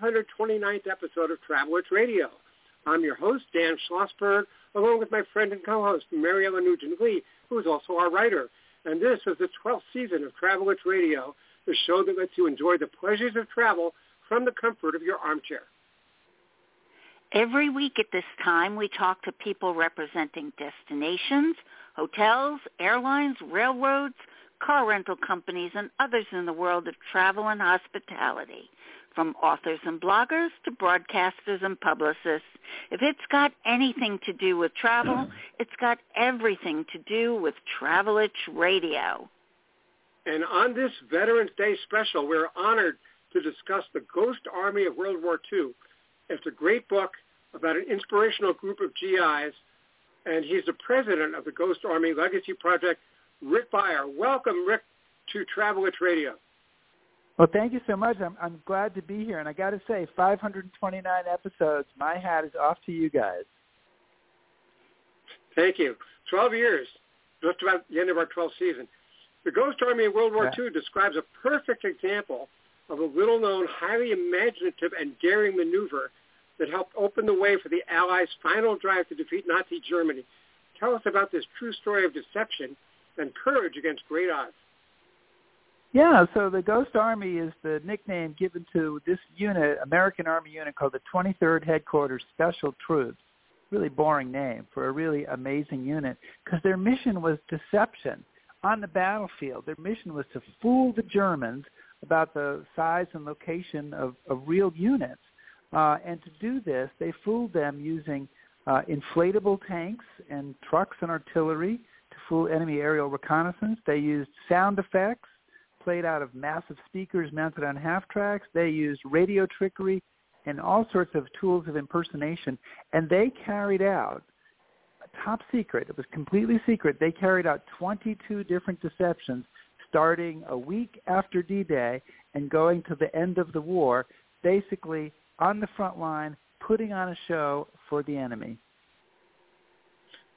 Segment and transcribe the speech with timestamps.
[0.00, 2.28] welcome to the 529th episode of Travel Itch Radio.
[2.86, 4.44] I'm your host, Dan Schlossberg,
[4.74, 8.48] along with my friend and co-host, Maryellen Nugent-Lee, who is also our writer.
[8.84, 11.34] And this is the 12th season of Travel Itch Radio,
[11.66, 13.92] the show that lets you enjoy the pleasures of travel
[14.28, 15.62] from the comfort of your armchair.
[17.32, 21.56] Every week at this time, we talk to people representing destinations,
[21.94, 24.14] hotels, airlines, railroads,
[24.60, 28.70] car rental companies, and others in the world of travel and hospitality,
[29.14, 32.48] from authors and bloggers to broadcasters and publicists.
[32.90, 35.28] If it's got anything to do with travel,
[35.58, 39.28] it's got everything to do with Travel Itch Radio.
[40.26, 42.96] And on this Veterans Day special, we're honored
[43.32, 45.70] to discuss the Ghost Army of World War II.
[46.30, 47.10] It's a great book
[47.54, 49.52] about an inspirational group of GIs,
[50.26, 53.00] and he's the president of the Ghost Army Legacy Project
[53.42, 54.06] Rick Beyer.
[54.06, 54.82] Welcome, Rick,
[55.32, 56.34] to Travel Itch Radio.
[57.38, 58.16] Well, thank you so much.
[58.20, 61.88] I'm I'm glad to be here, and I got to say, 529 episodes.
[61.98, 63.42] My hat is off to you guys.
[65.56, 65.96] Thank you.
[66.30, 66.86] 12 years,
[67.42, 68.88] just about the end of our 12th season.
[69.44, 70.64] The Ghost Army in World War yeah.
[70.64, 72.48] II describes a perfect example
[72.88, 76.10] of a little-known, highly imaginative and daring maneuver
[76.58, 80.24] that helped open the way for the Allies' final drive to defeat Nazi Germany.
[80.78, 82.76] Tell us about this true story of deception
[83.18, 84.54] and courage against great odds.
[85.94, 90.74] Yeah, so the Ghost Army is the nickname given to this unit, American Army unit
[90.74, 93.22] called the 23rd Headquarters Special Troops.
[93.70, 98.24] Really boring name for a really amazing unit because their mission was deception
[98.64, 99.66] on the battlefield.
[99.66, 101.64] Their mission was to fool the Germans
[102.02, 105.22] about the size and location of, of real units.
[105.72, 108.26] Uh, and to do this, they fooled them using
[108.66, 111.78] uh, inflatable tanks and trucks and artillery
[112.28, 113.78] full enemy aerial reconnaissance.
[113.86, 115.28] They used sound effects
[115.84, 118.46] played out of massive speakers mounted on half tracks.
[118.54, 120.02] They used radio trickery
[120.46, 122.58] and all sorts of tools of impersonation.
[122.92, 124.22] And they carried out,
[125.24, 129.44] top secret, it was completely secret, they carried out 22 different deceptions
[129.88, 132.02] starting a week after D-Day
[132.34, 134.06] and going to the end of the war,
[134.42, 138.58] basically on the front line, putting on a show for the enemy.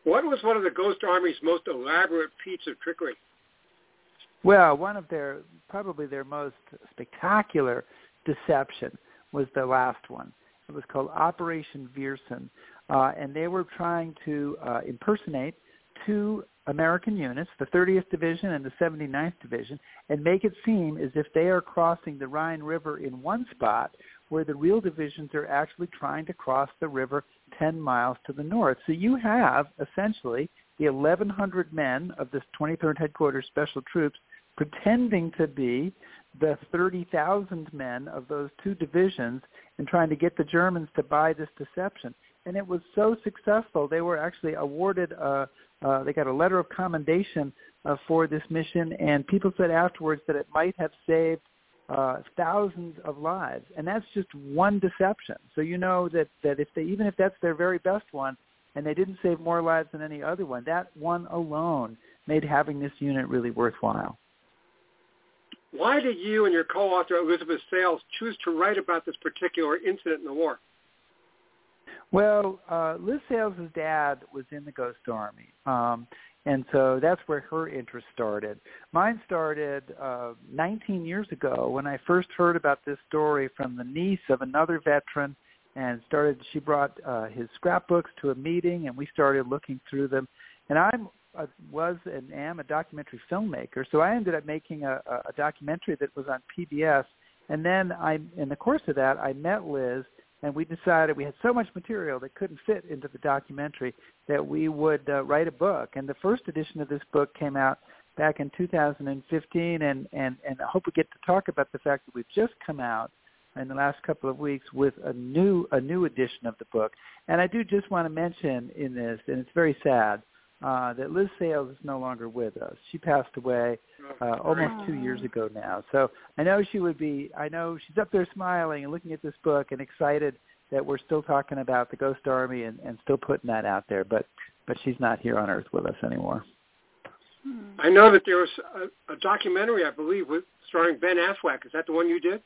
[0.03, 3.15] What was one of the Ghost Army's most elaborate feats of trickery?
[4.43, 5.39] Well, one of their
[5.69, 6.55] probably their most
[6.91, 7.85] spectacular
[8.25, 8.97] deception
[9.31, 10.31] was the last one.
[10.69, 12.49] It was called Operation Viersen,
[12.89, 15.55] uh, and they were trying to uh, impersonate
[16.05, 21.11] two American units, the 30th Division and the 79th Division, and make it seem as
[21.15, 23.95] if they are crossing the Rhine River in one spot
[24.29, 27.23] where the real divisions are actually trying to cross the river
[27.57, 28.77] 10 miles to the north.
[28.85, 30.49] So you have essentially
[30.79, 34.19] the 1,100 men of this 23rd Headquarters Special Troops
[34.57, 35.93] pretending to be
[36.39, 39.41] the 30,000 men of those two divisions
[39.77, 42.13] and trying to get the Germans to buy this deception.
[42.45, 45.49] And it was so successful, they were actually awarded a,
[45.85, 47.53] uh, they got a letter of commendation
[47.85, 51.41] uh, for this mission, and people said afterwards that it might have saved
[51.89, 55.35] uh, thousands of lives, and that's just one deception.
[55.55, 58.35] So you know that that if they even if that's their very best one,
[58.75, 61.95] and they didn't save more lives than any other one, that one alone
[62.27, 64.17] made having this unit really worthwhile.
[65.71, 70.19] Why did you and your co-author Elizabeth Sales choose to write about this particular incident
[70.19, 70.59] in the war?
[72.11, 76.07] Well, uh, Liz Sales' dad was in the Ghost Army, um,
[76.45, 78.59] and so that's where her interest started.
[78.93, 83.83] Mine started uh, 19 years ago when I first heard about this story from the
[83.83, 85.35] niece of another veteran,
[85.75, 86.41] and started.
[86.51, 90.27] She brought uh, his scrapbooks to a meeting, and we started looking through them.
[90.69, 90.79] And
[91.37, 95.95] I was and am a documentary filmmaker, so I ended up making a, a documentary
[95.99, 97.05] that was on PBS.
[97.49, 100.03] And then I, in the course of that, I met Liz
[100.43, 103.93] and we decided we had so much material that couldn't fit into the documentary
[104.27, 105.89] that we would uh, write a book.
[105.95, 107.79] And the first edition of this book came out
[108.17, 112.05] back in 2015, and and and I hope we get to talk about the fact
[112.05, 113.11] that we've just come out
[113.59, 116.93] in the last couple of weeks with a new a new edition of the book.
[117.27, 120.21] And I do just want to mention in this, and it's very sad
[120.63, 122.75] uh, that Liz Sales is no longer with us.
[122.91, 123.77] She passed away
[124.21, 125.83] uh, almost two years ago now.
[125.91, 127.29] So I know she would be.
[127.37, 130.35] I know she's up there smiling and looking at this book and excited
[130.71, 134.03] that we're still talking about the Ghost Army and, and still putting that out there.
[134.03, 134.25] But
[134.65, 136.43] but she's not here on Earth with us anymore.
[137.43, 137.79] Hmm.
[137.79, 141.65] I know that there was a, a documentary, I believe, with starring Ben Affleck.
[141.65, 142.41] Is that the one you did?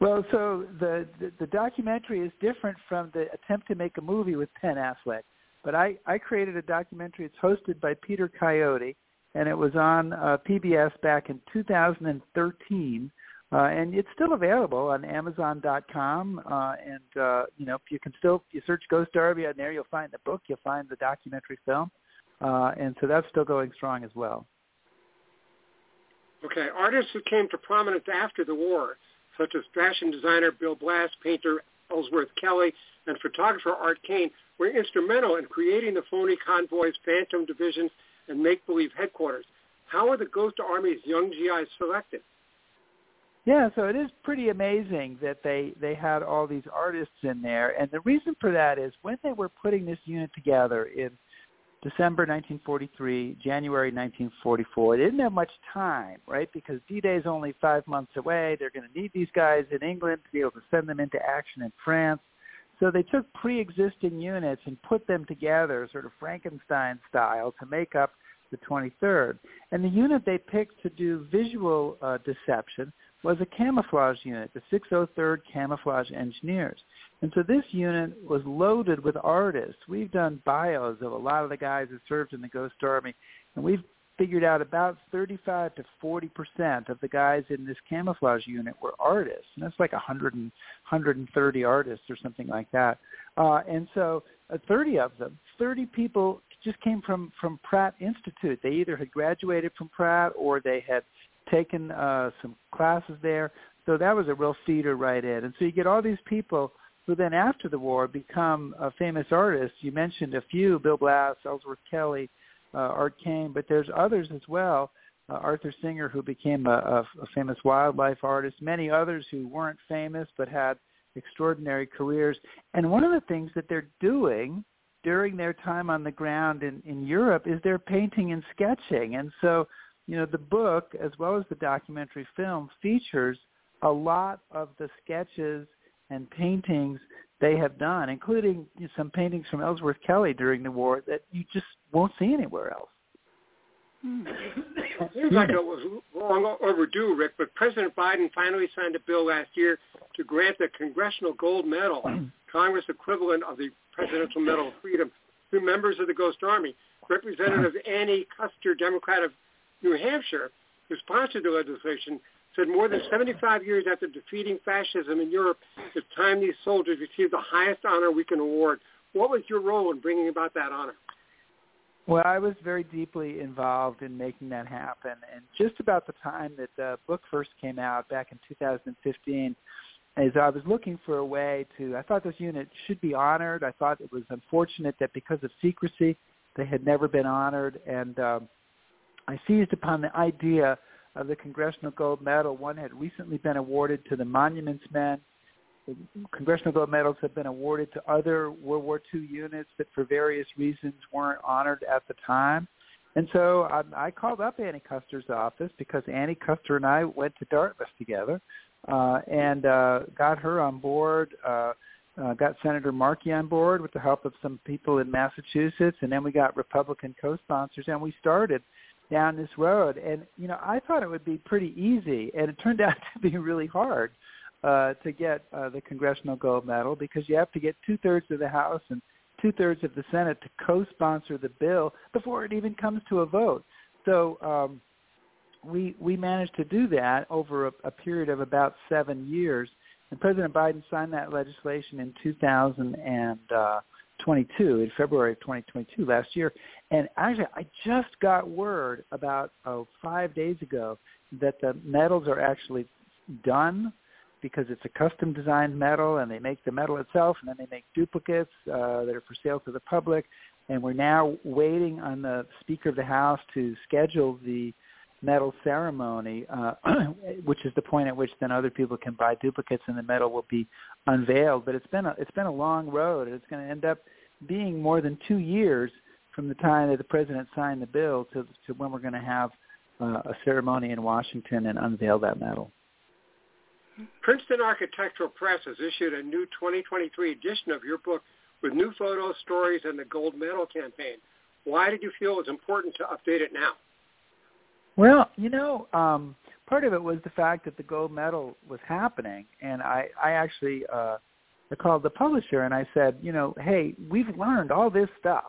[0.00, 4.36] Well, so the, the the documentary is different from the attempt to make a movie
[4.36, 5.22] with Ben Affleck.
[5.64, 7.24] But I, I created a documentary.
[7.24, 8.96] It's hosted by Peter Coyote,
[9.34, 13.10] and it was on uh, PBS back in 2013
[13.52, 16.40] Uh, and it's still available on Amazon.com.
[16.50, 19.86] Uh, and uh, you know, you can still you search Ghost Army on there, you'll
[19.90, 21.90] find the book, you'll find the documentary film,
[22.40, 24.46] uh, and so that's still going strong as well.
[26.44, 28.96] Okay, artists who came to prominence after the war,
[29.38, 32.72] such as fashion designer Bill Blass, painter Ellsworth Kelly,
[33.06, 37.90] and photographer Art Kane, were instrumental in creating the phony convoys, phantom divisions,
[38.28, 39.44] and make-believe headquarters.
[39.86, 42.22] How are the Ghost Army's young GIs selected?
[43.44, 47.78] Yeah, so it is pretty amazing that they they had all these artists in there,
[47.78, 51.10] and the reason for that is when they were putting this unit together in
[51.84, 56.50] December 1943, January 1944, they didn't have much time, right?
[56.54, 58.56] Because D-Day is only five months away.
[58.58, 61.18] They're going to need these guys in England to be able to send them into
[61.22, 62.22] action in France.
[62.80, 67.94] So they took pre-existing units and put them together, sort of Frankenstein style, to make
[67.94, 68.12] up
[68.50, 69.38] the 23rd.
[69.72, 72.92] And the unit they picked to do visual uh, deception
[73.22, 76.78] was a camouflage unit, the 603rd Camouflage Engineers.
[77.22, 79.80] And so this unit was loaded with artists.
[79.88, 83.14] We've done bios of a lot of the guys who served in the Ghost Army,
[83.56, 83.82] and we've
[84.16, 88.94] figured out about 35 to 40 percent of the guys in this camouflage unit were
[88.98, 90.52] artists, and that's like 100 and
[90.88, 92.98] 130 artists or something like that.
[93.36, 94.22] Uh, and so
[94.52, 98.60] uh, 30 of them, 30 people just came from from Pratt Institute.
[98.62, 101.02] They either had graduated from Pratt or they had
[101.50, 103.52] taken uh, some classes there.
[103.86, 105.44] So that was a real feeder right in.
[105.44, 106.72] And so you get all these people
[107.06, 109.76] who then after the war become uh, famous artists.
[109.80, 112.30] You mentioned a few, Bill Blass, Ellsworth Kelly,
[112.74, 114.90] uh, Art Kane, but there's others as well.
[115.28, 119.78] Uh, Arthur Singer, who became a, a, a famous wildlife artist, many others who weren't
[119.88, 120.76] famous but had
[121.16, 122.36] extraordinary careers.
[122.74, 124.64] And one of the things that they're doing
[125.02, 129.16] during their time on the ground in, in Europe is they're painting and sketching.
[129.16, 129.66] And so
[130.06, 133.38] you know, the book, as well as the documentary film, features
[133.82, 135.66] a lot of the sketches
[136.10, 137.00] and paintings
[137.44, 138.64] they have done, including
[138.96, 142.88] some paintings from Ellsworth Kelly during the war that you just won't see anywhere else.
[144.02, 149.26] It seems like it was long overdue, Rick, but President Biden finally signed a bill
[149.26, 149.78] last year
[150.16, 152.02] to grant the Congressional Gold Medal,
[152.50, 155.10] Congress equivalent of the Presidential Medal of Freedom,
[155.50, 156.74] to members of the Ghost Army.
[157.10, 159.32] Representative Annie Kuster, Democrat of
[159.82, 160.50] New Hampshire,
[160.88, 162.20] who sponsored the legislation,
[162.56, 165.58] said more than 75 years after defeating fascism in Europe,
[165.94, 168.80] it's time these soldiers received the highest honor we can award.
[169.12, 170.94] What was your role in bringing about that honor?
[172.06, 175.12] Well, I was very deeply involved in making that happen.
[175.34, 179.56] And just about the time that the book first came out back in 2015,
[180.16, 183.64] as I was looking for a way to, I thought this unit should be honored.
[183.64, 186.16] I thought it was unfortunate that because of secrecy,
[186.56, 187.80] they had never been honored.
[187.86, 188.48] And um,
[189.26, 190.78] I seized upon the idea
[191.16, 192.56] of the Congressional Gold Medal.
[192.56, 195.20] One had recently been awarded to the Monuments Men.
[195.86, 195.94] The
[196.32, 200.46] Congressional Gold Medals have been awarded to other World War II units that for various
[200.56, 202.66] reasons weren't honored at the time.
[203.16, 207.34] And so I, I called up Annie Kuster's office because Annie Kuster and I went
[207.38, 208.40] to Dartmouth together
[208.88, 211.74] uh, and uh, got her on board, uh,
[212.20, 216.10] uh, got Senator Markey on board with the help of some people in Massachusetts, and
[216.10, 218.62] then we got Republican co-sponsors, and we started–
[219.10, 219.98] down this road.
[219.98, 223.20] And you know, I thought it would be pretty easy, and it turned out to
[223.20, 224.12] be really hard
[224.62, 228.26] uh, to get uh, the Congressional Gold Medal because you have to get two thirds
[228.30, 229.00] of the House and
[229.40, 233.26] two thirds of the Senate to co-sponsor the bill before it even comes to a
[233.26, 233.64] vote.
[234.04, 234.80] So um,
[235.64, 239.68] we we managed to do that over a, a period of about seven years.
[240.10, 243.80] And President Biden signed that legislation in 2000 and uh,
[244.24, 246.52] 22 in February of 2022 last year.
[246.94, 250.96] And actually, I just got word about oh, five days ago
[251.40, 252.86] that the medals are actually
[253.42, 253.92] done
[254.40, 257.66] because it's a custom designed medal and they make the medal itself and then they
[257.74, 260.26] make duplicates uh, that are for sale to the public.
[260.68, 264.72] And we're now waiting on the Speaker of the House to schedule the
[265.20, 266.74] medal ceremony, uh,
[267.44, 270.30] which is the point at which then other people can buy duplicates and the medal
[270.30, 270.64] will be
[271.08, 271.64] unveiled.
[271.64, 273.98] But it's been a it's been a long road, and it's going to end up
[274.46, 275.90] being more than two years
[276.34, 279.20] from the time that the president signed the bill to to when we're going to
[279.20, 279.50] have
[280.00, 282.70] uh, a ceremony in Washington and unveil that medal.
[284.22, 288.22] Princeton Architectural Press has issued a new 2023 edition of your book
[288.62, 291.16] with new photos, stories, and the Gold Medal campaign.
[291.62, 293.72] Why did you feel it was important to update it now?
[294.96, 296.34] Well, you know, um,
[296.66, 300.32] part of it was the fact that the gold medal was happening, and I, I
[300.32, 301.18] actually uh,
[301.70, 305.44] I called the publisher and I said, you know, hey, we've learned all this stuff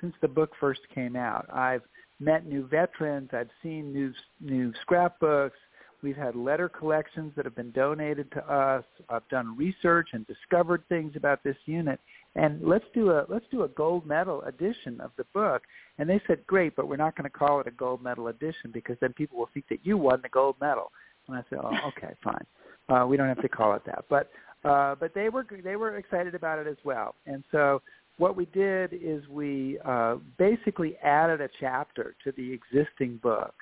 [0.00, 1.46] since the book first came out.
[1.52, 1.82] I've
[2.20, 5.58] met new veterans, I've seen new new scrapbooks.
[6.02, 8.84] We've had letter collections that have been donated to us.
[9.08, 11.98] I've done research and discovered things about this unit.
[12.34, 15.62] And let's do a let's do a gold medal edition of the book.
[15.98, 18.70] And they said, great, but we're not going to call it a gold medal edition
[18.72, 20.92] because then people will think that you won the gold medal.
[21.28, 22.46] And I said, oh, okay, fine.
[22.88, 24.04] Uh, we don't have to call it that.
[24.08, 24.30] But
[24.64, 27.14] uh, but they were they were excited about it as well.
[27.26, 27.82] And so
[28.18, 33.54] what we did is we uh, basically added a chapter to the existing book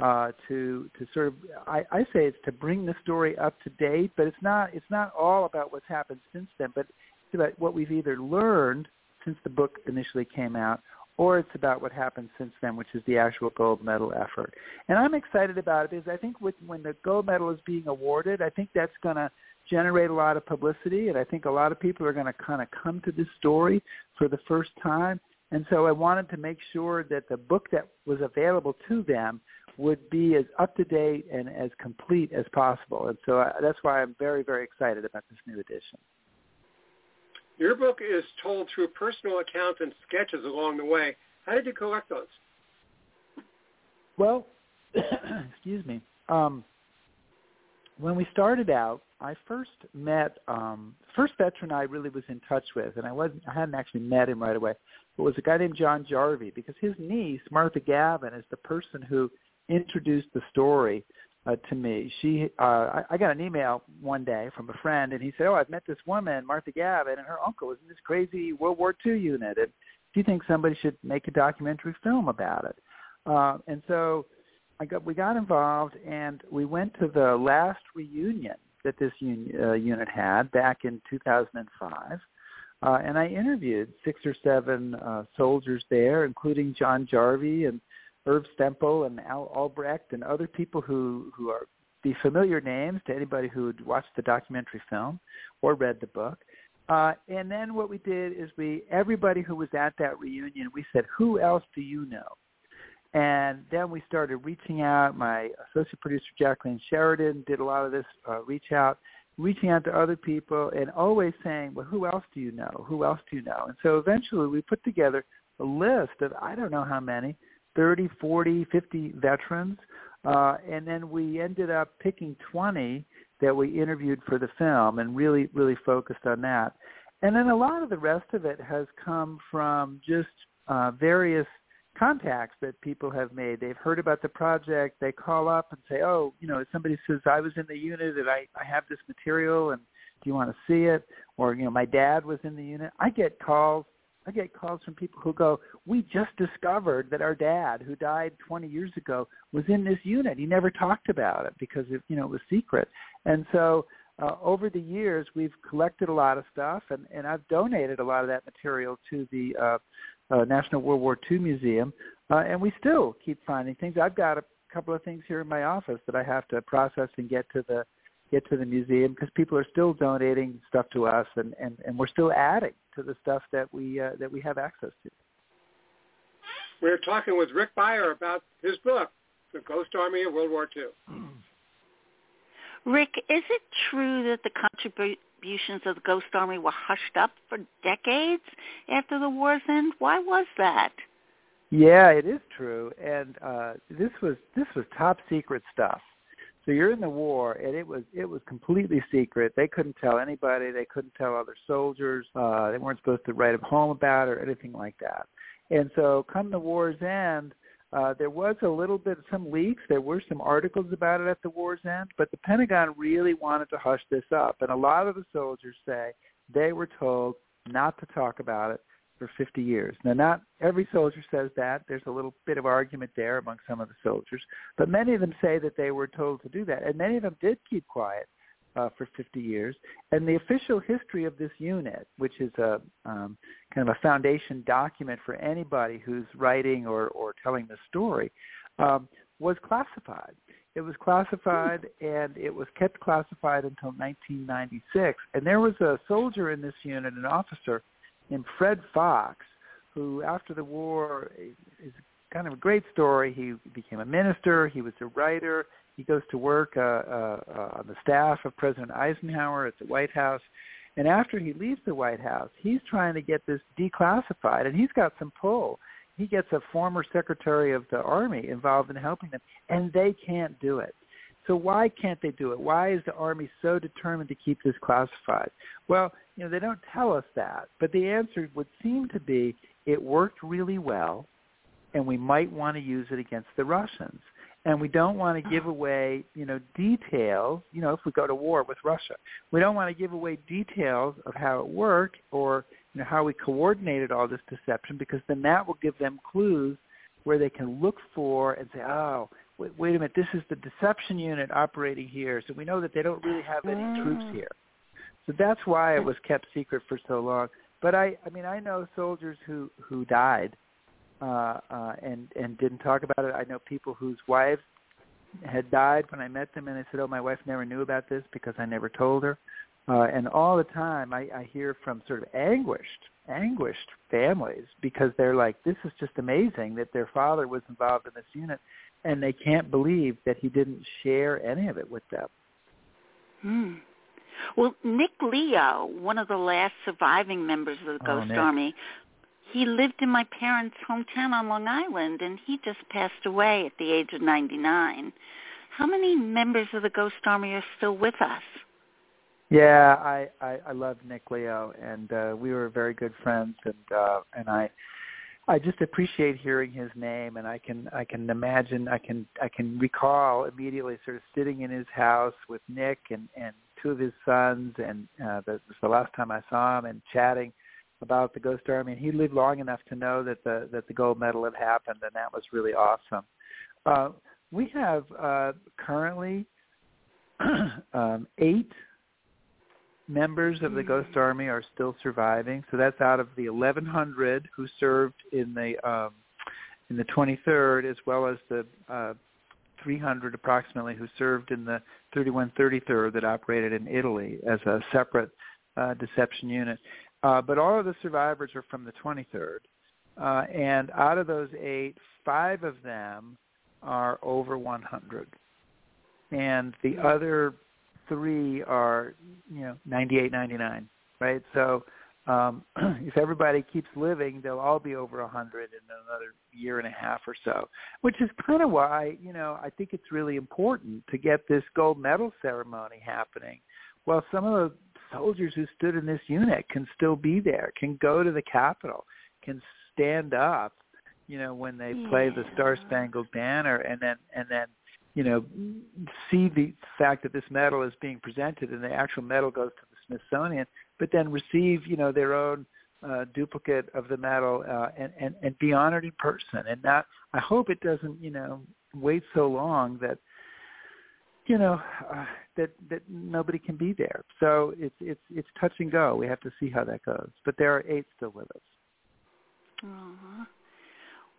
[0.00, 1.34] uh, to to sort of
[1.66, 4.90] I, I say it's to bring the story up to date, but it's not it's
[4.90, 6.86] not all about what's happened since then, but
[7.26, 8.88] it's about what we've either learned
[9.24, 10.80] since the book initially came out,
[11.20, 14.54] or it's about what happened since then, which is the actual gold medal effort.
[14.88, 17.86] And I'm excited about it because I think with, when the gold medal is being
[17.88, 19.30] awarded, I think that's going to
[19.68, 22.32] generate a lot of publicity, and I think a lot of people are going to
[22.32, 23.82] kind of come to this story
[24.16, 25.20] for the first time.
[25.50, 29.42] And so I wanted to make sure that the book that was available to them
[29.76, 33.08] would be as up to date and as complete as possible.
[33.08, 35.98] And so I, that's why I'm very, very excited about this new edition.
[37.60, 41.14] Your book is told through personal accounts and sketches along the way.
[41.44, 42.26] How did you collect those?
[44.16, 44.46] Well,
[44.94, 46.00] excuse me.
[46.30, 46.64] Um,
[47.98, 52.64] when we started out, I first met um first veteran I really was in touch
[52.74, 54.72] with, and I wasn't I hadn't actually met him right away,
[55.18, 59.02] but was a guy named John Jarvie because his niece Martha Gavin is the person
[59.02, 59.30] who
[59.68, 61.04] introduced the story
[61.46, 62.12] uh, to me.
[62.20, 65.46] She, uh, I, I got an email one day from a friend, and he said,
[65.46, 68.78] "Oh, I've met this woman, Martha Gavin, and her uncle was in this crazy World
[68.78, 69.68] War II unit, and
[70.14, 72.76] she thinks somebody should make a documentary film about it."
[73.26, 74.26] Uh, and so,
[74.80, 79.50] I got we got involved, and we went to the last reunion that this un,
[79.60, 82.20] uh, unit had back in 2005.
[82.82, 87.78] Uh, and I interviewed six or seven uh, soldiers there, including John Jarvie and
[88.26, 91.66] Irv Stempel and Al Albrecht and other people who who are
[92.02, 95.20] the familiar names to anybody who had watched the documentary film
[95.60, 96.38] or read the book.
[96.88, 100.84] Uh, and then what we did is we everybody who was at that reunion we
[100.92, 102.26] said who else do you know?
[103.12, 105.16] And then we started reaching out.
[105.16, 108.98] My associate producer jacqueline sheridan did a lot of this uh, reach out
[109.38, 112.84] reaching out to other people and always saying well who else do you know?
[112.88, 113.64] Who else do you know?
[113.68, 115.24] And so eventually we put together
[115.60, 117.36] a list of i don't know how many
[117.76, 119.78] 30, 40, 50 veterans.
[120.24, 123.04] Uh, and then we ended up picking 20
[123.40, 126.74] that we interviewed for the film and really, really focused on that.
[127.22, 130.28] And then a lot of the rest of it has come from just
[130.68, 131.46] uh, various
[131.98, 133.60] contacts that people have made.
[133.60, 134.96] They've heard about the project.
[135.00, 138.16] They call up and say, oh, you know, somebody says, I was in the unit
[138.16, 139.80] and I, I have this material and
[140.22, 141.02] do you want to see it?
[141.36, 142.92] Or, you know, my dad was in the unit.
[143.00, 143.86] I get calls
[144.30, 148.32] I get calls from people who go, "We just discovered that our dad, who died
[148.46, 150.38] 20 years ago, was in this unit.
[150.38, 152.88] He never talked about it because it, you know, it was secret."
[153.24, 153.86] And so,
[154.20, 158.04] uh, over the years, we've collected a lot of stuff, and and I've donated a
[158.04, 159.78] lot of that material to the uh,
[160.30, 161.92] uh, National World War II Museum,
[162.30, 163.96] uh, and we still keep finding things.
[164.00, 167.08] I've got a couple of things here in my office that I have to process
[167.16, 167.84] and get to the
[168.30, 171.98] get to the museum because people are still donating stuff to us, and and and
[171.98, 175.10] we're still adding to the stuff that we uh, that we have access to.
[176.82, 179.10] We're talking with Rick Beyer about his book,
[179.52, 181.16] The Ghost Army of World War II.
[182.86, 187.58] Rick, is it true that the contributions of the Ghost Army were hushed up for
[187.82, 188.42] decades
[188.88, 189.92] after the war's end?
[189.98, 190.92] Why was that?
[191.70, 196.00] Yeah, it is true, and uh, this was this was top secret stuff.
[196.64, 199.54] So you're in the war, and it was it was completely secret.
[199.56, 200.70] They couldn't tell anybody.
[200.70, 202.26] They couldn't tell other soldiers.
[202.34, 205.26] Uh, they weren't supposed to write home about it or anything like that.
[205.70, 207.54] And so, come the war's end,
[207.92, 209.82] uh, there was a little bit of some leaks.
[209.88, 213.70] There were some articles about it at the war's end, but the Pentagon really wanted
[213.70, 214.56] to hush this up.
[214.60, 216.10] And a lot of the soldiers say
[216.52, 217.36] they were told
[217.68, 218.80] not to talk about it
[219.20, 219.94] for 50 years.
[220.02, 221.82] Now, not every soldier says that.
[221.86, 224.42] There's a little bit of argument there among some of the soldiers,
[224.78, 227.22] but many of them say that they were told to do that, and many of
[227.22, 228.26] them did keep quiet
[228.76, 229.76] uh, for 50 years.
[230.12, 233.36] And the official history of this unit, which is a um,
[233.74, 238.32] kind of a foundation document for anybody who's writing or, or telling the story,
[238.78, 239.06] um,
[239.38, 240.34] was classified.
[240.76, 245.18] It was classified and it was kept classified until 1996.
[245.34, 247.82] And there was a soldier in this unit, an officer,
[248.30, 249.44] named Fred Fox,
[249.94, 251.32] who after the war
[251.84, 251.92] is
[252.32, 253.32] kind of a great story.
[253.32, 254.68] He became a minister.
[254.68, 255.66] He was a writer.
[255.96, 257.40] He goes to work uh, uh,
[257.78, 260.40] on the staff of President Eisenhower at the White House.
[260.96, 264.92] And after he leaves the White House, he's trying to get this declassified, and he's
[264.94, 265.78] got some pull.
[266.16, 270.58] He gets a former Secretary of the Army involved in helping them, and they can't
[270.60, 270.94] do it.
[271.50, 272.60] So why can't they do it?
[272.60, 275.50] Why is the Army so determined to keep this classified?
[275.88, 279.56] Well, you know, they don't tell us that, but the answer would seem to be
[279.84, 281.26] it worked really well,
[281.92, 284.20] and we might want to use it against the Russians.
[284.64, 287.62] And we don't want to give away, you know, details.
[287.72, 289.14] You know, if we go to war with Russia,
[289.50, 292.64] we don't want to give away details of how it worked or
[292.94, 296.78] you know how we coordinated all this deception because then that will give them clues
[297.24, 300.56] where they can look for and say, oh, wait, wait a minute, this is the
[300.56, 304.02] deception unit operating here, so we know that they don't really have any mm.
[304.02, 304.50] troops here.
[305.26, 307.48] So that's why it was kept secret for so long.
[307.82, 310.56] But I, I mean, I know soldiers who who died
[311.22, 313.34] uh, uh, and and didn't talk about it.
[313.34, 314.62] I know people whose wives
[315.44, 318.08] had died when I met them, and they said, "Oh, my wife never knew about
[318.08, 319.38] this because I never told her."
[319.88, 325.12] Uh, and all the time, I, I hear from sort of anguished, anguished families because
[325.16, 328.60] they're like, "This is just amazing that their father was involved in this unit,
[329.04, 332.28] and they can't believe that he didn't share any of it with them."
[333.40, 333.74] Hmm.
[334.56, 338.74] Well, Nick Leo, one of the last surviving members of the oh, Ghost oh, Army,
[339.52, 343.72] he lived in my parents' hometown on Long Island, and he just passed away at
[343.78, 345.12] the age of 99.
[345.76, 348.42] How many members of the Ghost Army are still with us?
[349.50, 353.74] Yeah, I I, I love Nick Leo, and uh, we were very good friends, and
[353.94, 354.70] uh, and I
[355.48, 359.48] I just appreciate hearing his name, and I can I can imagine I can I
[359.48, 363.52] can recall immediately sort of sitting in his house with Nick and and
[363.82, 367.02] two of his sons, and uh, that was the last time I saw him, and
[367.12, 367.52] chatting
[368.02, 368.92] about the Ghost Army.
[368.92, 371.98] And he lived long enough to know that the that the gold medal had happened,
[372.02, 373.24] and that was really awesome.
[373.84, 374.10] Uh,
[374.52, 376.46] we have uh, currently
[377.92, 378.70] um, eight
[380.10, 382.64] members of the Ghost Army are still surviving.
[382.70, 386.10] So that's out of the 1,100 who served in the um,
[386.90, 389.14] in the 23rd, as well as the uh,
[389.82, 391.80] 300 approximately who served in the
[392.14, 395.30] 3133rd that operated in Italy as a separate
[395.76, 396.78] uh, deception unit.
[397.22, 399.58] Uh, but all of the survivors are from the 23rd.
[400.20, 403.36] Uh, and out of those eight, five of them
[403.82, 405.28] are over 100.
[406.32, 407.54] And the other
[408.10, 409.14] three are,
[409.50, 410.88] you know, 98, 99,
[411.20, 411.42] right?
[411.54, 411.84] So
[412.26, 416.86] um, if everybody keeps living, they'll all be over a 100 in another year and
[416.86, 417.68] a half or so,
[418.02, 421.64] which is kind of why, you know, I think it's really important to get this
[421.74, 423.60] gold medal ceremony happening.
[424.06, 424.76] Well, some of the
[425.12, 429.06] soldiers who stood in this unit can still be there, can go to the Capitol,
[429.42, 430.72] can stand up,
[431.26, 432.08] you know, when they yeah.
[432.08, 434.66] play the Star Spangled Banner, and then and then
[435.14, 435.44] you know
[436.30, 439.86] see the fact that this medal is being presented, and the actual medal goes to
[439.90, 440.66] the Smithsonian,
[440.98, 442.66] but then receive you know their own
[443.08, 447.06] uh, duplicate of the medal uh, and, and and be honored in person, and not.
[447.32, 448.62] I hope it doesn't you know
[448.94, 450.18] wait so long that
[451.46, 451.80] you know
[452.12, 452.24] uh,
[452.56, 454.22] that that nobody can be there.
[454.38, 456.14] So it's it's it's touch and go.
[456.14, 457.30] We have to see how that goes.
[457.44, 458.62] But there are eight still with us.
[459.82, 460.44] Uh-huh.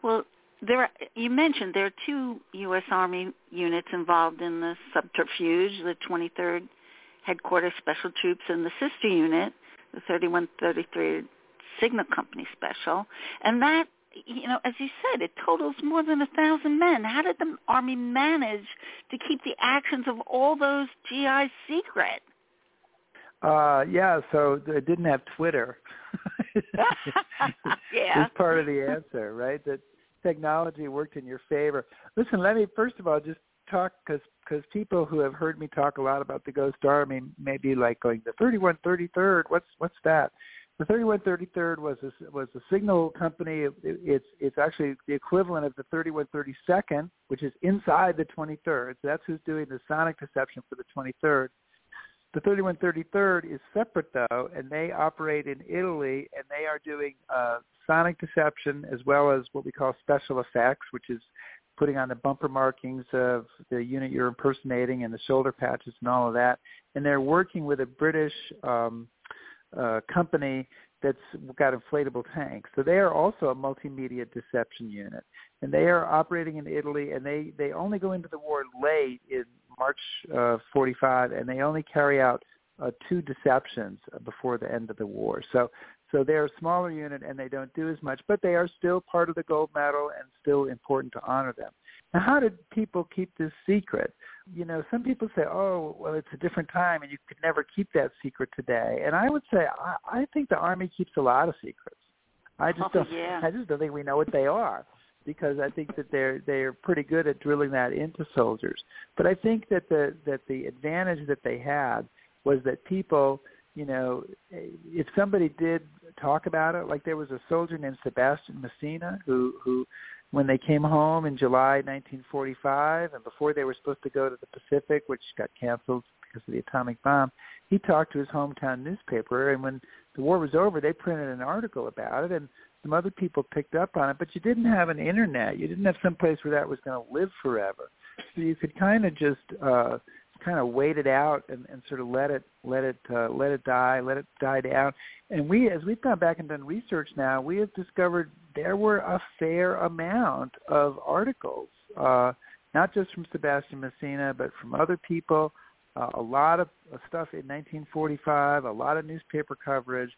[0.03, 0.23] Well,
[0.61, 2.83] there are, you mentioned there are two U.S.
[2.91, 6.67] Army units involved in the subterfuge: the 23rd
[7.25, 9.53] Headquarters Special Troops and the sister unit,
[9.93, 11.23] the 3133
[11.79, 13.05] Signal Company Special,
[13.43, 13.87] and that
[14.25, 17.03] you know, as you said, it totals more than a thousand men.
[17.03, 18.65] How did the army manage
[19.09, 22.21] to keep the actions of all those GIs secret?
[23.41, 25.77] Uh, yeah, so they didn't have Twitter.
[26.55, 26.61] yeah,
[27.93, 29.63] it's part of the answer, right?
[29.65, 29.79] That
[30.23, 31.85] technology worked in your favor.
[32.15, 35.67] Listen, let me first of all just talk because because people who have heard me
[35.67, 39.43] talk a lot about the Ghost Army may be like going the 3133rd.
[39.47, 40.31] What's what's that?
[40.79, 43.61] The 3133rd was a, was a signal company.
[43.61, 48.93] It, it's it's actually the equivalent of the 3132nd, which is inside the 23rd.
[49.01, 51.49] So that's who's doing the sonic deception for the 23rd.
[52.33, 57.59] The 3133rd is separate though, and they operate in Italy, and they are doing uh,
[57.85, 61.21] sonic deception as well as what we call special effects, which is
[61.77, 66.09] putting on the bumper markings of the unit you're impersonating and the shoulder patches and
[66.09, 66.59] all of that.
[66.95, 69.07] And they're working with a British um,
[69.77, 70.67] uh, company
[71.01, 71.17] that's
[71.57, 72.69] got inflatable tanks.
[72.75, 75.23] So they are also a multimedia deception unit,
[75.61, 77.11] and they are operating in Italy.
[77.13, 79.45] And they they only go into the war late in
[79.81, 79.99] March
[80.35, 82.43] uh, 45, and they only carry out
[82.81, 85.41] uh, two deceptions before the end of the war.
[85.51, 85.69] So
[86.11, 89.01] so they're a smaller unit and they don't do as much, but they are still
[89.01, 91.71] part of the gold medal and still important to honor them.
[92.13, 94.13] Now, how did people keep this secret?
[94.53, 97.63] You know, some people say, "Oh, well, it's a different time, and you could never
[97.63, 101.21] keep that secret today." And I would say, I, I think the Army keeps a
[101.21, 102.01] lot of secrets.
[102.59, 103.11] I just oh, don't.
[103.11, 103.39] Yeah.
[103.41, 104.85] I just don't think we know what they are.
[105.25, 108.83] Because I think that they're they're pretty good at drilling that into soldiers.
[109.17, 112.01] But I think that the that the advantage that they had
[112.43, 113.41] was that people,
[113.75, 115.81] you know, if somebody did
[116.19, 119.85] talk about it, like there was a soldier named Sebastian Messina who who
[120.31, 124.37] when they came home in July 1945 and before they were supposed to go to
[124.39, 127.29] the Pacific, which got canceled because of the atomic bomb,
[127.69, 129.81] he talked to his hometown newspaper and when
[130.15, 132.47] the war was over, they printed an article about it and
[132.83, 135.59] some other people picked up on it, but you didn't have an internet.
[135.59, 137.91] You didn't have some place where that was going to live forever.
[138.35, 139.97] So you could kind of just uh
[140.43, 143.51] kind of wait it out and, and sort of let it let it uh, let
[143.51, 144.93] it die, let it die down.
[145.29, 148.97] And we, as we've gone back and done research now, we have discovered there were
[148.97, 152.33] a fair amount of articles, uh,
[152.73, 155.53] not just from Sebastian Messina, but from other people.
[155.95, 156.69] Uh, a lot of
[157.07, 160.11] stuff in 1945, a lot of newspaper coverage.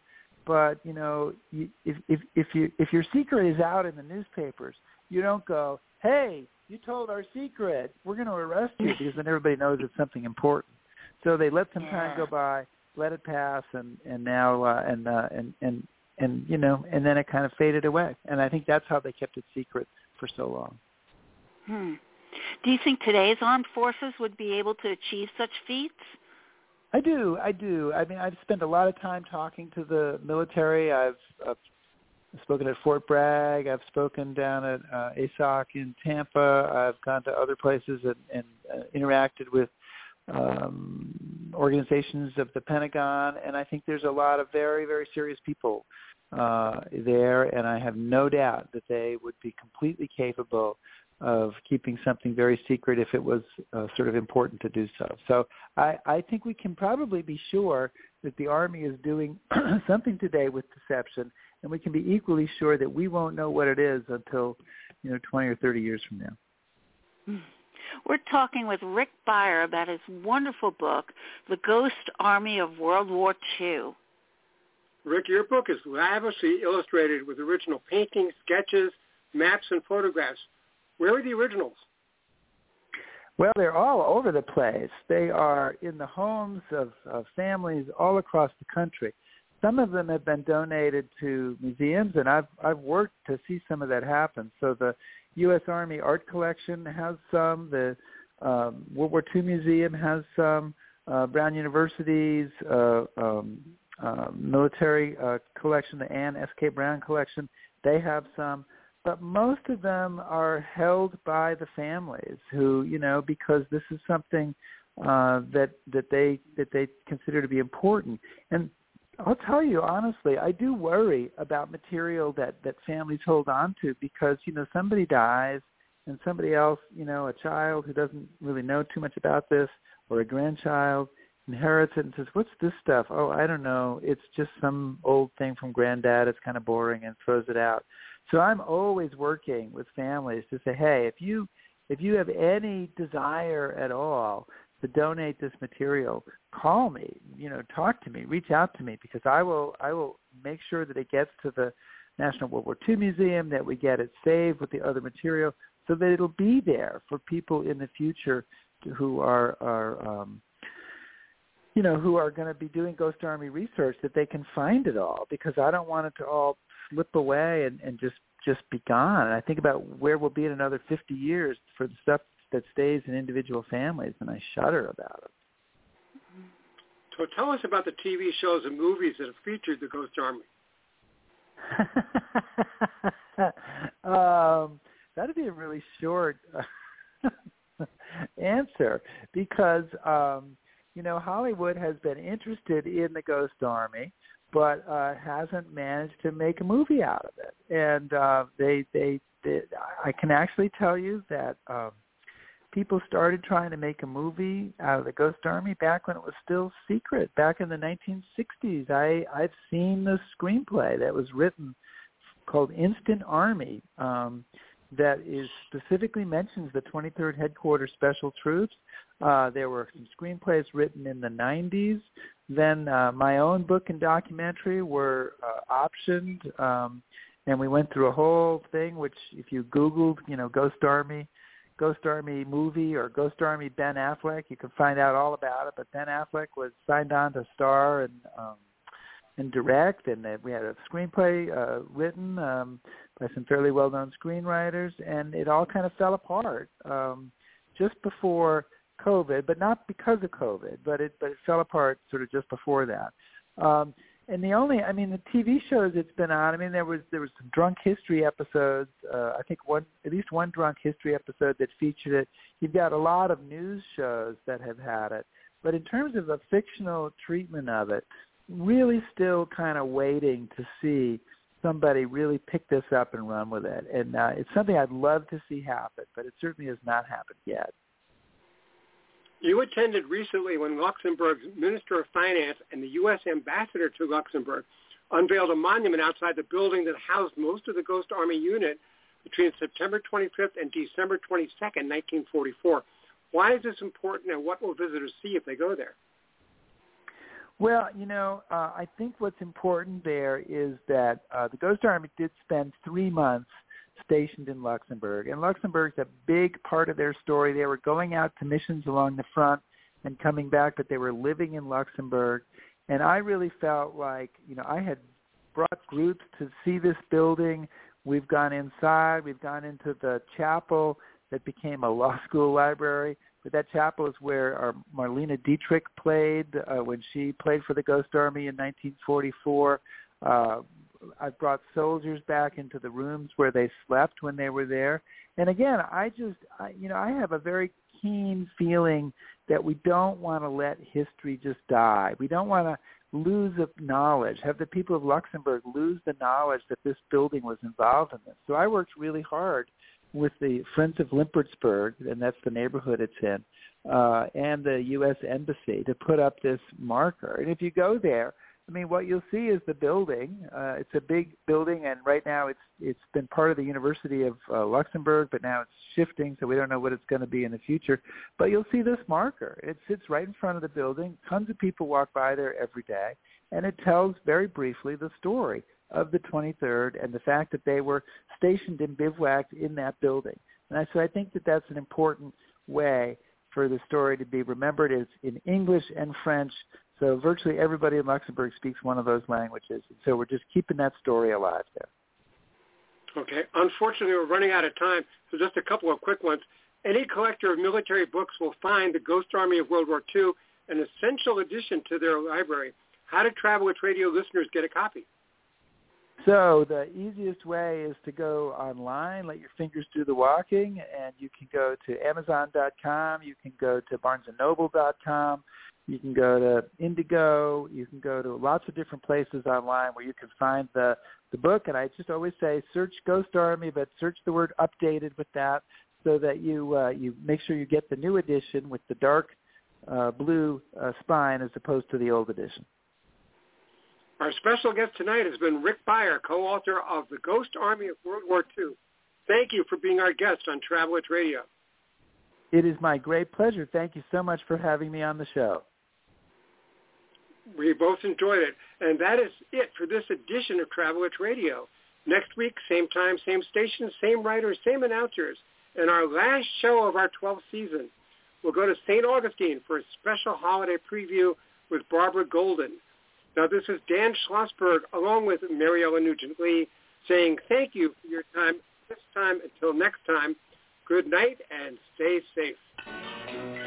[0.46, 4.02] But you know, you, if if if you if your secret is out in the
[4.02, 4.74] newspapers,
[5.08, 7.94] you don't go, "Hey, you told our secret.
[8.04, 10.74] We're going to arrest you because then everybody knows it's something important.
[11.22, 11.90] So they let some yeah.
[11.90, 15.86] time go by, let it pass, and and now uh, and uh, and and
[16.18, 18.14] and you know, and then it kind of faded away.
[18.26, 20.78] And I think that's how they kept it secret for so long.
[21.66, 21.94] Hmm.
[22.62, 25.94] Do you think today's armed forces would be able to achieve such feats?
[26.94, 27.36] I do.
[27.42, 27.92] I do.
[27.92, 30.92] I mean, I've spent a lot of time talking to the military.
[30.92, 31.56] I've, I've
[32.42, 33.66] spoken at Fort Bragg.
[33.66, 36.70] I've spoken down at uh, ASOC in Tampa.
[36.72, 39.70] I've gone to other places and, and uh, interacted with
[40.32, 41.12] um,
[41.52, 45.86] organizations of the Pentagon, and I think there's a lot of very, very serious people
[46.32, 50.78] uh, there, and I have no doubt that they would be completely capable
[51.20, 55.14] of keeping something very secret if it was uh, sort of important to do so.
[55.28, 55.46] So
[55.76, 59.38] I, I think we can probably be sure that the Army is doing
[59.86, 61.30] something today with deception
[61.62, 64.56] and we can be equally sure that we won't know what it is until
[65.02, 67.40] you know 20 or 30 years from now.
[68.06, 71.12] We're talking with Rick Beyer about his wonderful book,
[71.48, 73.94] The Ghost Army of World War II.
[75.04, 78.90] Rick, your book is lavishly illustrated with original paintings, sketches,
[79.32, 80.38] maps, and photographs.
[80.98, 81.74] Where are the originals?
[83.36, 84.90] Well, they're all over the place.
[85.08, 89.12] They are in the homes of, of families all across the country
[89.64, 93.80] some of them have been donated to museums, and I've I've worked to see some
[93.80, 94.52] of that happen.
[94.60, 94.94] So the
[95.36, 95.62] U.S.
[95.68, 97.68] Army Art Collection has some.
[97.70, 97.96] The
[98.42, 100.74] um, World War II Museum has some.
[101.06, 103.58] Uh, Brown University's uh, um,
[104.02, 106.48] uh, military uh, collection, the Anne S.
[106.60, 106.68] K.
[106.68, 107.48] Brown collection,
[107.84, 108.66] they have some.
[109.04, 114.00] But most of them are held by the families who, you know, because this is
[114.06, 114.54] something
[114.98, 118.18] uh, that that they that they consider to be important.
[118.50, 118.70] And
[119.18, 123.94] I'll tell you honestly, I do worry about material that that families hold on to
[124.00, 125.60] because you know somebody dies
[126.06, 129.68] and somebody else, you know, a child who doesn't really know too much about this
[130.10, 131.08] or a grandchild
[131.48, 134.00] inherits it and says, "What's this stuff?" "Oh, I don't know.
[134.02, 136.28] It's just some old thing from granddad.
[136.28, 137.84] It's kind of boring," and throws it out.
[138.30, 141.48] So I'm always working with families to say, "Hey, if you
[141.88, 144.48] if you have any desire at all
[144.80, 148.98] to donate this material, call me, you know, talk to me, reach out to me
[149.00, 151.72] because I will I will make sure that it gets to the
[152.18, 155.52] National World War II Museum, that we get it saved with the other material
[155.86, 158.44] so that it'll be there for people in the future
[158.96, 160.40] who are are um
[161.74, 164.86] you know, who are going to be doing Ghost Army research that they can find
[164.86, 166.56] it all because I don't want it to all
[166.90, 169.26] slip away and, and just just be gone.
[169.26, 172.20] And I think about where we'll be in another 50 years for the stuff
[172.52, 175.30] that stays in individual families, and I shudder about it.
[177.16, 180.40] So tell us about the TV shows and movies that have featured the Ghost Army.
[184.04, 184.80] um,
[185.16, 186.38] that'd be a really short
[188.42, 190.56] answer because um,
[190.94, 194.12] you know Hollywood has been interested in the Ghost Army,
[194.54, 197.74] but uh, hasn't managed to make a movie out of it.
[197.74, 199.62] And uh, they, they, they,
[200.02, 201.90] I can actually tell you that um,
[202.72, 206.22] people started trying to make a movie out of the Ghost Army back when it
[206.22, 208.90] was still secret, back in the 1960s.
[208.90, 211.74] I I've seen the screenplay that was written
[212.46, 214.44] called Instant Army um,
[214.96, 218.74] that is specifically mentions the 23rd Headquarters Special Troops.
[219.20, 222.00] Uh, there were some screenplays written in the 90s.
[222.48, 227.02] Then uh, my own book and documentary were uh, optioned, um,
[227.46, 228.96] and we went through a whole thing.
[228.96, 231.26] Which, if you Googled, you know, Ghost Army,
[231.78, 234.44] Ghost Army movie or Ghost Army Ben Affleck.
[234.48, 235.74] You can find out all about it.
[235.76, 238.54] But Ben Affleck was signed on to star and um,
[239.36, 242.38] and direct, and we had a screenplay uh, written.
[242.38, 242.78] Um,
[243.20, 247.30] by some fairly well-known screenwriters, and it all kind of fell apart um,
[247.78, 248.66] just before
[249.00, 252.48] COVID, but not because of COVID, but it but it fell apart sort of just
[252.48, 253.12] before that.
[253.62, 253.94] Um,
[254.26, 256.54] and the only, I mean, the TV shows it's been on.
[256.54, 258.90] I mean, there was there was some drunk history episodes.
[259.12, 262.28] Uh, I think one, at least one drunk history episode that featured it.
[262.60, 265.26] You've got a lot of news shows that have had it,
[265.62, 268.04] but in terms of a fictional treatment of it,
[268.48, 271.20] really still kind of waiting to see
[271.60, 273.86] somebody really pick this up and run with it.
[273.92, 277.38] And uh, it's something I'd love to see happen, but it certainly has not happened
[277.46, 277.72] yet.
[279.44, 283.20] You attended recently when Luxembourg's Minister of Finance and the U.S.
[283.30, 284.64] Ambassador to Luxembourg
[285.10, 288.80] unveiled a monument outside the building that housed most of the Ghost Army unit
[289.22, 292.84] between September 25th and December 22nd, 1944.
[293.32, 295.92] Why is this important, and what will visitors see if they go there?
[297.58, 302.08] Well, you know, uh, I think what's important there is that uh, the Ghost Army
[302.16, 303.50] did spend three months
[304.02, 307.52] stationed in Luxembourg, and Luxembourg's a big part of their story.
[307.52, 309.60] They were going out to missions along the front
[310.04, 312.42] and coming back, but they were living in Luxembourg,
[312.88, 314.98] and I really felt like, you know, I had
[315.54, 317.68] brought groups to see this building.
[318.04, 319.24] We've gone inside.
[319.24, 320.98] We've gone into the chapel
[321.30, 323.16] that became a law school library.
[323.42, 327.82] But that chapel is where our Marlene Dietrich played uh, when she played for the
[327.82, 329.80] Ghost Army in 1944.
[330.22, 330.60] Uh,
[331.20, 335.02] I brought soldiers back into the rooms where they slept when they were there.
[335.36, 339.12] And again, I just, I, you know, I have a very keen feeling
[339.48, 342.14] that we don't want to let history just die.
[342.18, 342.78] We don't want to
[343.14, 347.58] lose the knowledge, have the people of Luxembourg lose the knowledge that this building was
[347.62, 348.34] involved in this.
[348.46, 349.70] So I worked really hard
[350.12, 353.44] with the Friends of Limpertsberg, and that's the neighborhood it's in,
[353.90, 355.16] uh, and the U.S.
[355.28, 357.40] Embassy to put up this marker.
[357.40, 358.34] And if you go there,
[358.66, 360.38] I mean, what you'll see is the building.
[360.54, 364.22] Uh, it's a big building, and right now it's it's been part of the University
[364.22, 367.26] of uh, Luxembourg, but now it's shifting, so we don't know what it's going to
[367.26, 368.00] be in the future.
[368.38, 369.60] But you'll see this marker.
[369.62, 371.18] It sits right in front of the building.
[371.28, 373.12] Tons of people walk by there every day,
[373.52, 377.82] and it tells very briefly the story of the 23rd and the fact that they
[377.82, 378.02] were
[378.36, 380.38] stationed and bivouacked in that building.
[380.70, 382.34] And I, so I think that that's an important
[382.66, 383.18] way
[383.54, 386.52] for the story to be remembered is in English and French.
[387.00, 389.82] So virtually everybody in Luxembourg speaks one of those languages.
[390.04, 393.22] So we're just keeping that story alive there.
[393.22, 393.42] Okay.
[393.54, 396.42] Unfortunately, we're running out of time, so just a couple of quick ones.
[396.84, 400.32] Any collector of military books will find the Ghost Army of World War II
[400.68, 402.72] an essential addition to their library.
[403.04, 405.06] How do Travel Itch Radio listeners get a copy?
[406.24, 411.12] So the easiest way is to go online, let your fingers do the walking, and
[411.18, 415.44] you can go to Amazon.com, you can go to BarnesandNoble.com,
[415.86, 420.04] you can go to Indigo, you can go to lots of different places online where
[420.04, 420.96] you can find the
[421.30, 421.68] the book.
[421.68, 425.62] And I just always say search Ghost Army, but search the word updated with that,
[426.02, 429.36] so that you uh, you make sure you get the new edition with the dark
[429.88, 432.64] uh, blue uh, spine as opposed to the old edition.
[434.20, 438.22] Our special guest tonight has been Rick Beyer, co-author of The Ghost Army of World
[438.28, 438.68] War II.
[439.26, 441.40] Thank you for being our guest on Travel Itch Radio.
[442.52, 443.68] It is my great pleasure.
[443.72, 445.62] Thank you so much for having me on the show.
[447.58, 448.54] We both enjoyed it.
[448.80, 451.68] And that is it for this edition of Travel Itch Radio.
[452.06, 455.38] Next week, same time, same station, same writers, same announcers.
[455.76, 457.88] And our last show of our 12th season,
[458.42, 459.04] we'll go to St.
[459.04, 461.32] Augustine for a special holiday preview
[461.70, 462.72] with Barbara Golden.
[463.36, 466.68] Now, this is Dan Schlossberg along with Maryellen Nugent-Lee
[467.08, 468.54] saying thank you for your time
[468.88, 469.40] this time.
[469.42, 470.36] Until next time,
[470.86, 473.63] good night and stay safe.